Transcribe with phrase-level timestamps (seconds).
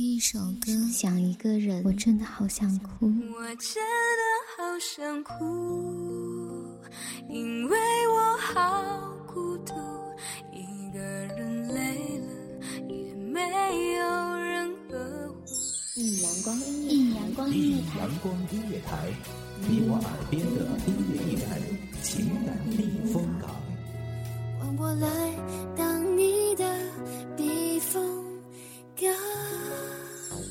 [0.00, 3.04] 听一首歌，想一个人，我真的好想哭。
[3.04, 4.22] 我真的
[4.56, 5.34] 好想哭，
[7.28, 7.76] 因为
[8.08, 9.74] 我好孤独，
[10.54, 12.28] 一个人累了
[12.88, 15.44] 也没有人呵护。
[15.96, 19.12] 一阳光音乐，一阳光音乐台，阳光音乐台，
[19.68, 21.60] 你我耳边的音乐驿站，
[22.02, 23.50] 情感避风港。
[24.58, 25.06] 换我来
[25.76, 26.09] 当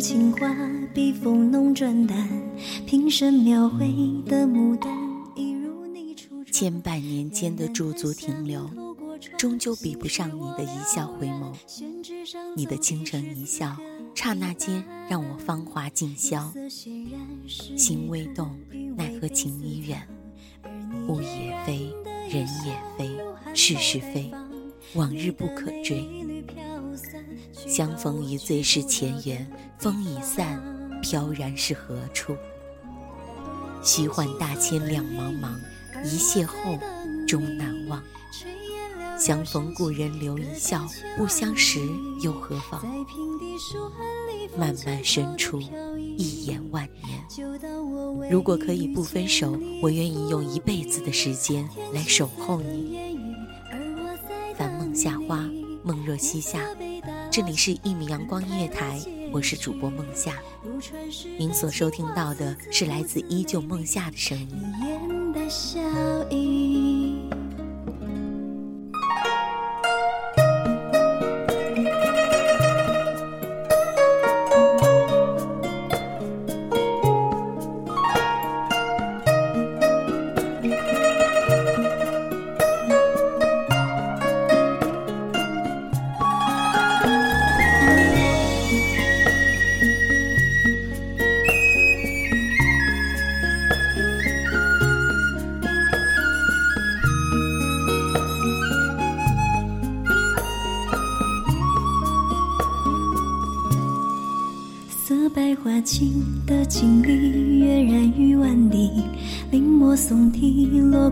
[0.00, 0.54] 情花，
[0.94, 2.28] 笔锋浓转淡，
[2.86, 3.88] 平生描绘
[4.26, 4.96] 的牡丹，
[5.34, 8.70] 一如你初千百年间的驻足停留，
[9.36, 11.52] 终究比不上你的一笑回眸。
[12.54, 13.76] 你的倾城一笑，
[14.14, 16.52] 刹那间让我芳华尽消。
[17.46, 18.56] 心微动，
[18.96, 20.00] 奈何情已远。
[21.08, 21.92] 物也非，
[22.30, 23.10] 人也非，
[23.54, 24.30] 事是非，
[24.94, 26.06] 往日不可追。
[27.68, 29.46] 相逢一醉是前缘，
[29.78, 30.58] 风已散，
[31.02, 32.34] 飘然是何处？
[33.84, 35.54] 虚幻大千两茫茫，
[36.02, 36.78] 一邂逅
[37.26, 38.02] 终难忘。
[39.18, 41.78] 相逢故人留一笑，不相识
[42.22, 42.82] 又何妨？
[44.56, 45.60] 漫漫深处，
[46.16, 48.30] 一眼万年。
[48.30, 52.98] 如果可以不分手，我愿意用一辈子的时间来守候你。
[54.56, 55.46] 繁梦夏花，
[55.84, 56.60] 梦若西夏。
[57.30, 58.98] 这里是一米阳光音乐台，
[59.32, 60.34] 我是主播梦夏。
[61.38, 64.48] 您所收听到的是来自依旧梦夏的声音。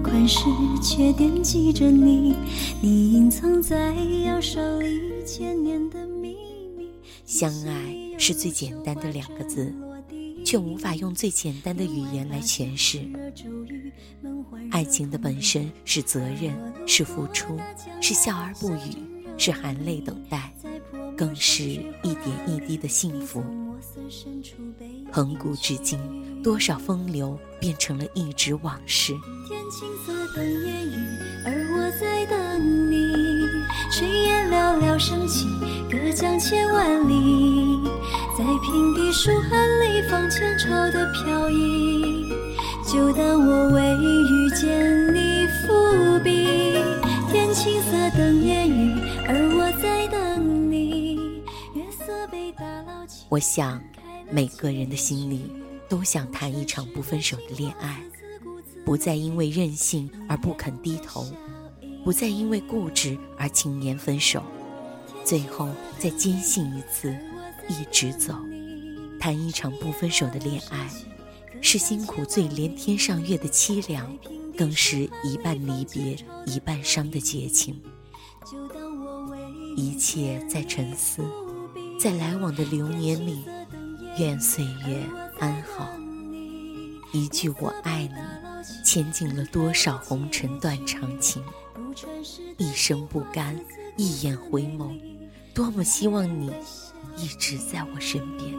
[0.06, 0.38] 款时
[0.80, 2.36] 却惦记着你。
[2.80, 3.92] 你隐藏在
[4.24, 6.36] 摇哨里千年的秘
[6.76, 6.88] 密。
[7.24, 9.74] 相爱是最简单的两个字，
[10.44, 13.00] 却无法用最简单的语言来诠释。
[14.70, 16.54] 爱情的本身是责任，
[16.86, 17.58] 是付出，
[18.00, 18.94] 是笑而不语，
[19.36, 20.52] 是含泪等待，
[21.16, 23.42] 更是一点一滴的幸福。
[25.10, 25.98] 恒古至今，
[26.42, 29.14] 多少风流变成了一纸往事。
[29.48, 30.96] 天青色等烟雨，
[31.44, 32.36] 而我在等
[32.90, 32.96] 你。
[33.90, 35.46] 炊烟袅袅升起，
[35.90, 37.80] 隔江千万里。
[38.36, 42.26] 在平地书汉里，放前朝的飘逸。
[42.84, 46.46] 就当我为遇见你伏笔。
[47.32, 48.95] 天青色等烟雨，
[53.28, 53.82] 我想。
[54.28, 55.48] 每个人的心里
[55.88, 58.02] 都想谈一场不分手的恋爱，
[58.84, 61.24] 不再因为任性而不肯低头，
[62.04, 64.42] 不再因为固执而轻言分手，
[65.24, 67.16] 最后再坚信一次，
[67.68, 68.34] 一直走。
[69.20, 70.90] 谈一场不分手的恋爱，
[71.62, 74.12] 是辛苦最连天上月的凄凉，
[74.58, 77.80] 更是一半离别一半伤的绝情。
[79.76, 81.22] 一切在沉思，
[81.98, 83.44] 在来往的流年里。
[84.18, 85.04] 愿岁月
[85.38, 85.86] 安好，
[87.12, 88.14] 一句我爱你，
[88.82, 91.42] 牵尽了多少红尘断肠情，
[92.56, 93.60] 一生不甘，
[93.98, 94.98] 一眼回眸，
[95.52, 96.50] 多么希望你
[97.18, 98.54] 一直在我身边。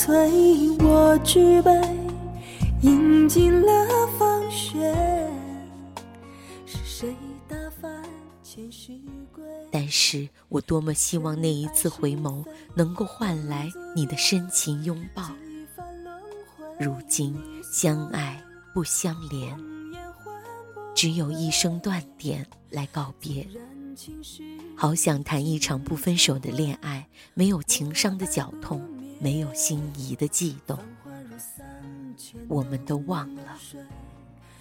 [0.00, 1.70] 憔悴，我举杯，
[2.80, 4.80] 饮尽了芳雪。
[6.64, 7.14] 是谁
[7.46, 8.02] 打翻
[8.42, 8.92] 千世
[9.30, 9.44] 归？
[9.70, 12.42] 但是我多么希望那一次回眸，
[12.74, 15.28] 能够换来你的深情拥抱。
[16.78, 17.38] 如今
[17.70, 18.42] 相爱
[18.72, 19.54] 不相连，
[20.94, 23.46] 只有一声断点来告别。
[24.74, 28.80] 好想谈一场不分手的恋爱，没有情伤的绞痛。
[29.22, 30.78] 没有心仪的悸动，
[32.48, 33.58] 我们都忘了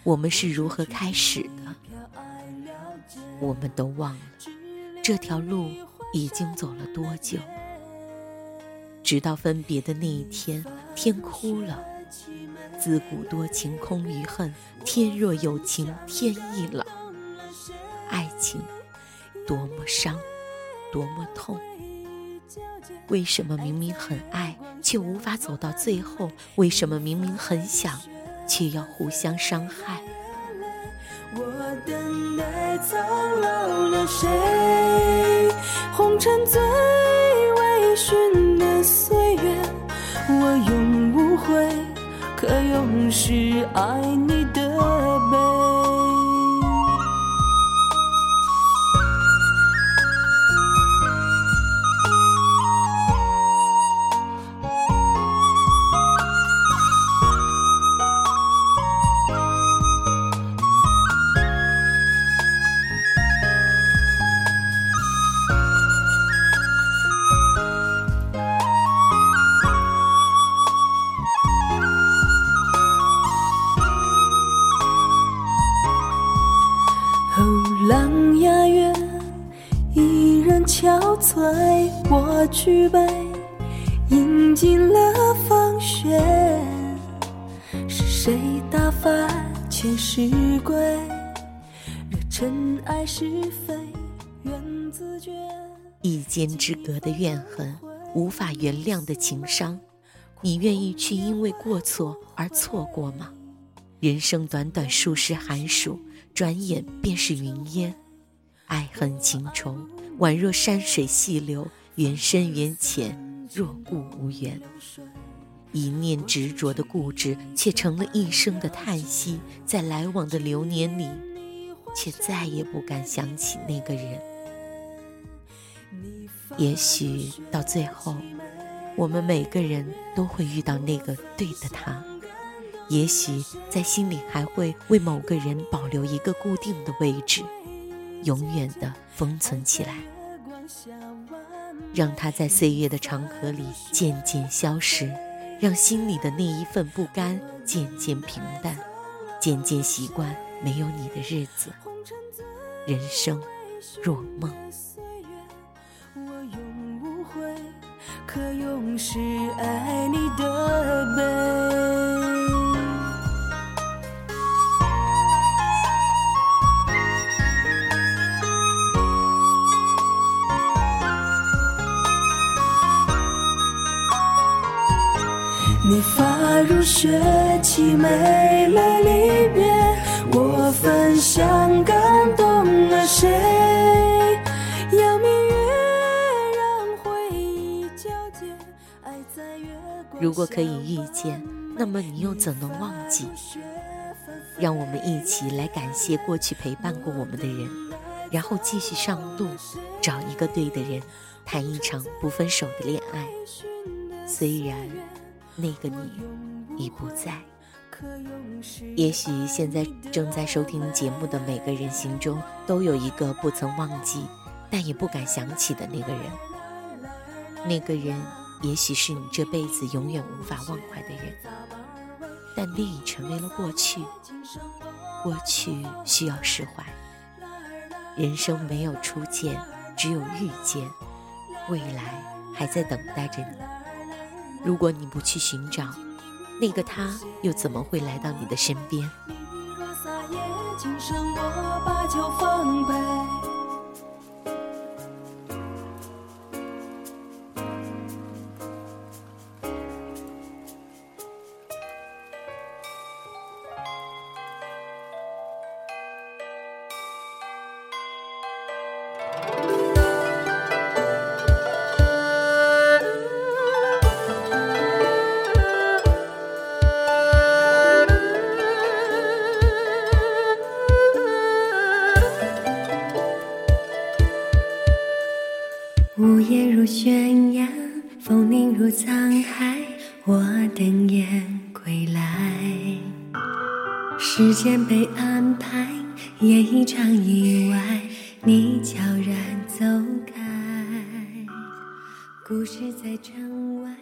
[0.03, 1.75] 我们是如何开始的，
[3.39, 4.21] 我们都忘了
[5.01, 5.69] 这条路
[6.13, 7.39] 已经走了多久。
[9.01, 10.63] 直到分别的那一天，
[10.93, 11.83] 天哭了。
[12.77, 14.53] 自古多情空余恨，
[14.83, 16.85] 天若有情天亦老。
[18.09, 18.61] 爱情
[19.47, 20.17] 多么伤，
[20.91, 21.57] 多么痛。
[23.07, 26.31] 为什么明明很爱，却无法走到最后？
[26.55, 27.99] 为什么明明很想，
[28.47, 30.01] 却要互相伤害？
[31.35, 31.41] 我
[31.85, 32.99] 等待苍
[33.41, 34.27] 老了谁？
[35.93, 39.61] 红尘最微醺的岁月，
[40.27, 41.69] 我永无悔，
[42.35, 44.68] 可永是爱你的
[81.19, 81.43] 催
[82.09, 82.99] 我举杯，
[84.09, 86.19] 饮尽了风雪。
[87.87, 88.39] 是谁
[88.71, 89.29] 打翻
[89.69, 90.29] 前世
[90.63, 90.75] 归？
[92.09, 93.29] 惹尘埃是
[93.67, 93.75] 非，
[94.43, 95.31] 缘自绝。
[96.01, 97.75] 一间之隔的怨恨，
[98.15, 99.77] 无法原谅的情伤，
[100.41, 103.29] 你愿意去因为过错而错过吗？
[103.99, 105.99] 人生短短数十寒暑，
[106.33, 107.93] 转眼便是云烟。
[108.67, 109.77] 爱恨情仇。
[110.19, 113.17] 宛若山水细流，缘深缘浅，
[113.53, 114.61] 若故无缘。
[115.71, 119.39] 一念执着的固执，却成了一生的叹息。
[119.65, 121.07] 在来往的流年里，
[121.95, 124.19] 却再也不敢想起那个人。
[126.57, 128.15] 也许到最后，
[128.97, 132.03] 我们每个人都会遇到那个对的他。
[132.89, 137.43] 也许在心里还会为某个人保留一个固定的位置。
[138.23, 139.95] 永远的封存起来，
[141.93, 145.09] 让它在岁月的长河里渐渐消失，
[145.61, 148.77] 让心里的那一份不甘渐渐平淡，
[149.39, 151.71] 渐渐习惯没有你的日子。
[152.85, 153.41] 人生
[154.03, 154.51] 若梦，
[156.15, 157.55] 我永无悔，
[158.27, 159.17] 可永是
[159.59, 161.48] 爱你的悲。
[176.69, 177.19] 如雪，
[177.63, 179.65] 凄美了离别。
[180.31, 182.45] 我分享，感动
[182.89, 183.27] 了谁？
[184.91, 185.19] 让
[187.03, 188.09] 回忆交
[188.39, 188.45] 接，
[189.01, 189.15] 爱
[190.21, 191.43] 如果可以遇见，
[191.75, 193.27] 那么你又怎能忘记？
[194.59, 197.67] 让我们一起来感谢过去陪伴过我们的人，
[198.29, 199.47] 然后继续上路，
[199.99, 201.01] 找一个对的人，
[201.43, 203.25] 谈一场不分手的恋爱。
[204.27, 204.77] 虽然
[205.55, 206.21] 那个你
[206.79, 207.33] 已不在，
[208.95, 214.25] 也许现在正在收听节目的每个人心中都有一个不曾忘记，
[214.71, 216.21] 但也不敢想起的那个人。
[217.67, 218.17] 那个人
[218.61, 221.35] 也许是你这辈子永远无法忘怀的人，
[222.55, 224.01] 但你已成为了过去。
[225.21, 226.85] 过去需要释怀，
[228.15, 229.61] 人生没有初见，
[229.97, 230.89] 只有遇见，
[231.67, 232.23] 未来
[232.55, 233.57] 还在等待着你。
[234.63, 235.83] 如果你不去寻找，
[236.59, 237.09] 那个他
[237.41, 239.09] 又怎么会来到你的身边？
[292.49, 293.95] 故事在城外，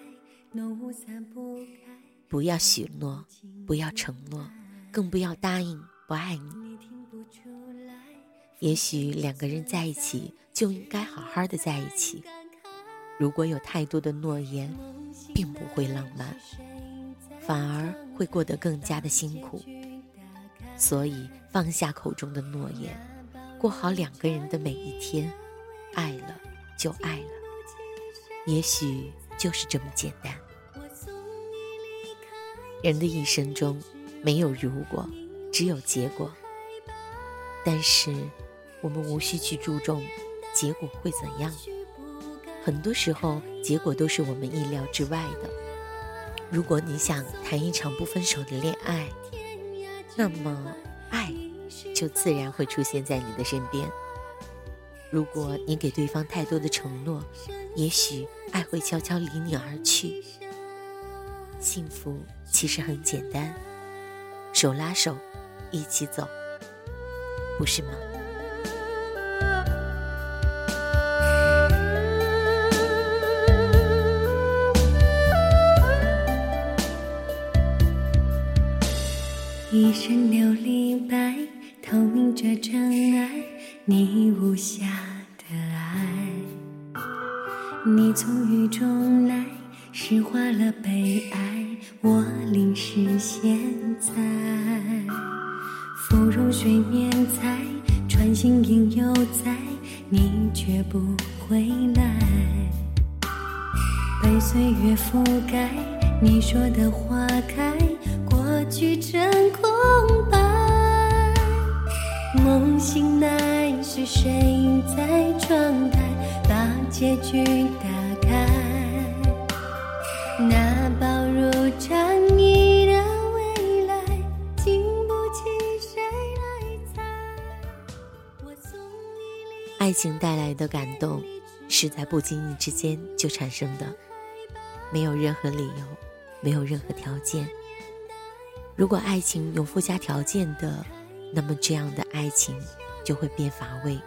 [0.54, 1.92] 浓雾散不开。
[2.30, 3.26] 不要许诺，
[3.66, 4.50] 不要承诺，
[4.90, 5.78] 更不要答应
[6.08, 6.78] 不爱你。
[8.60, 12.24] 也许两个人在一起就应该好好的在一起。
[13.20, 14.74] 如果有太多的诺言，
[15.36, 16.34] 并不会浪漫，
[17.42, 19.62] 反而会过得更加的辛苦。
[20.78, 22.98] 所以放下口中的诺言，
[23.60, 25.30] 过好两个人的每一天。
[25.96, 26.40] 爱了
[26.78, 27.28] 就爱了，
[28.48, 30.34] 也许就是这么简单。
[32.82, 33.80] 人的一生中，
[34.24, 35.08] 没有如果，
[35.54, 36.34] 只有结果。
[37.64, 38.12] 但是。
[38.80, 40.06] 我们无需去注重
[40.54, 41.52] 结果会怎样，
[42.64, 45.50] 很多时候结果都是我们意料之外的。
[46.52, 49.10] 如果你想谈一场不分手的恋爱，
[50.16, 50.72] 那么
[51.10, 51.34] 爱
[51.96, 53.90] 就自然会出现在你的身边。
[55.10, 57.24] 如果你给对方太多的承诺，
[57.76, 60.24] 也许爱会悄悄离你而去。
[61.60, 62.20] 幸福
[62.52, 63.54] 其实很简单，
[64.52, 65.18] 手拉手
[65.72, 66.28] 一起走，
[67.58, 67.90] 不是吗？
[79.72, 81.36] 一身琉璃白，
[81.82, 83.30] 透明着真爱，
[83.86, 84.97] 你无瑕。
[87.96, 89.46] 你从雨中来，
[89.94, 91.66] 诗化了悲哀，
[92.02, 93.58] 我淋湿现
[93.98, 94.12] 在。
[95.96, 97.58] 芙蓉水面采，
[98.10, 99.56] 穿行影犹在，
[100.10, 101.00] 你却不
[101.40, 102.14] 回来。
[104.22, 105.70] 被岁月覆盖，
[106.22, 107.74] 你说的花开。
[108.30, 109.22] 过去成
[109.54, 110.38] 空白，
[112.44, 116.02] 梦醒来是谁在窗台
[116.90, 117.44] 结局
[117.82, 117.90] 打
[118.22, 118.48] 开？
[120.40, 122.94] 那薄如蝉翼的
[123.34, 124.02] 未来，
[124.56, 125.44] 经不起
[125.80, 126.02] 谁
[126.36, 126.42] 来
[126.96, 127.04] 猜。
[129.78, 131.22] 爱情带来的感动，
[131.68, 133.86] 是在不经意之间就产生的，
[134.92, 135.84] 没有任何理由，
[136.42, 137.48] 没有任何条件。
[138.76, 140.86] 如果爱情有附加条件的，
[141.34, 142.56] 那么这样的爱情
[143.04, 144.00] 就会变乏味。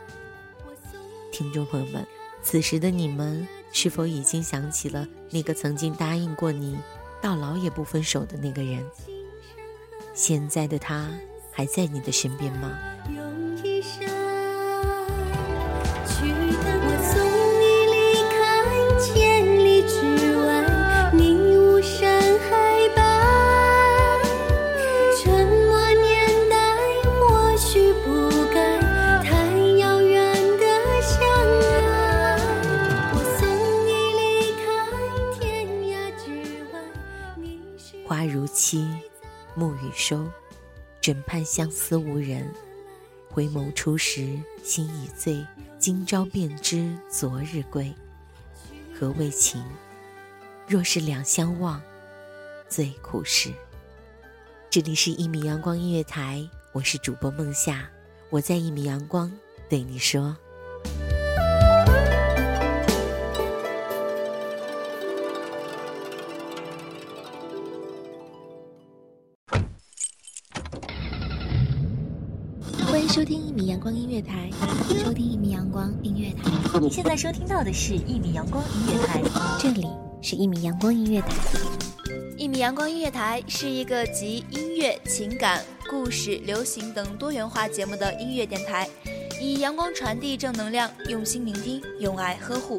[1.31, 2.07] 听众朋友们，
[2.43, 6.79] 此时的你们是否已经想起了那个曾经答应过你
[7.21, 8.85] 到老也不分手的那个人？
[10.15, 11.11] 现在的他
[11.53, 12.79] 还在你的身边吗？
[38.21, 38.87] 花如期
[39.55, 40.31] 暮雨收，
[41.01, 42.47] 枕畔相思无人。
[43.31, 45.43] 回眸初时心已醉，
[45.79, 47.91] 今朝便知昨日归。
[48.93, 49.65] 何为情？
[50.69, 51.81] 若是两相望，
[52.69, 53.55] 最苦时。
[54.69, 57.89] 这里是一米阳光音乐台，我是主播梦夏，
[58.29, 59.33] 我在一米阳光
[59.67, 60.37] 对你说。
[73.11, 74.49] 收听一米阳光音乐台，
[75.03, 76.79] 收听一米阳光音乐台。
[76.79, 79.21] 你现在收听到的是一米阳光音乐台，
[79.59, 79.85] 这里
[80.23, 81.27] 是一米阳光音乐台。
[82.37, 88.89] 一米阳光音乐台是一个集音乐、情感、故事、流行等多元化节目的音乐电台，
[89.41, 92.79] 以阳光传递正能量，用心聆听，用爱呵护。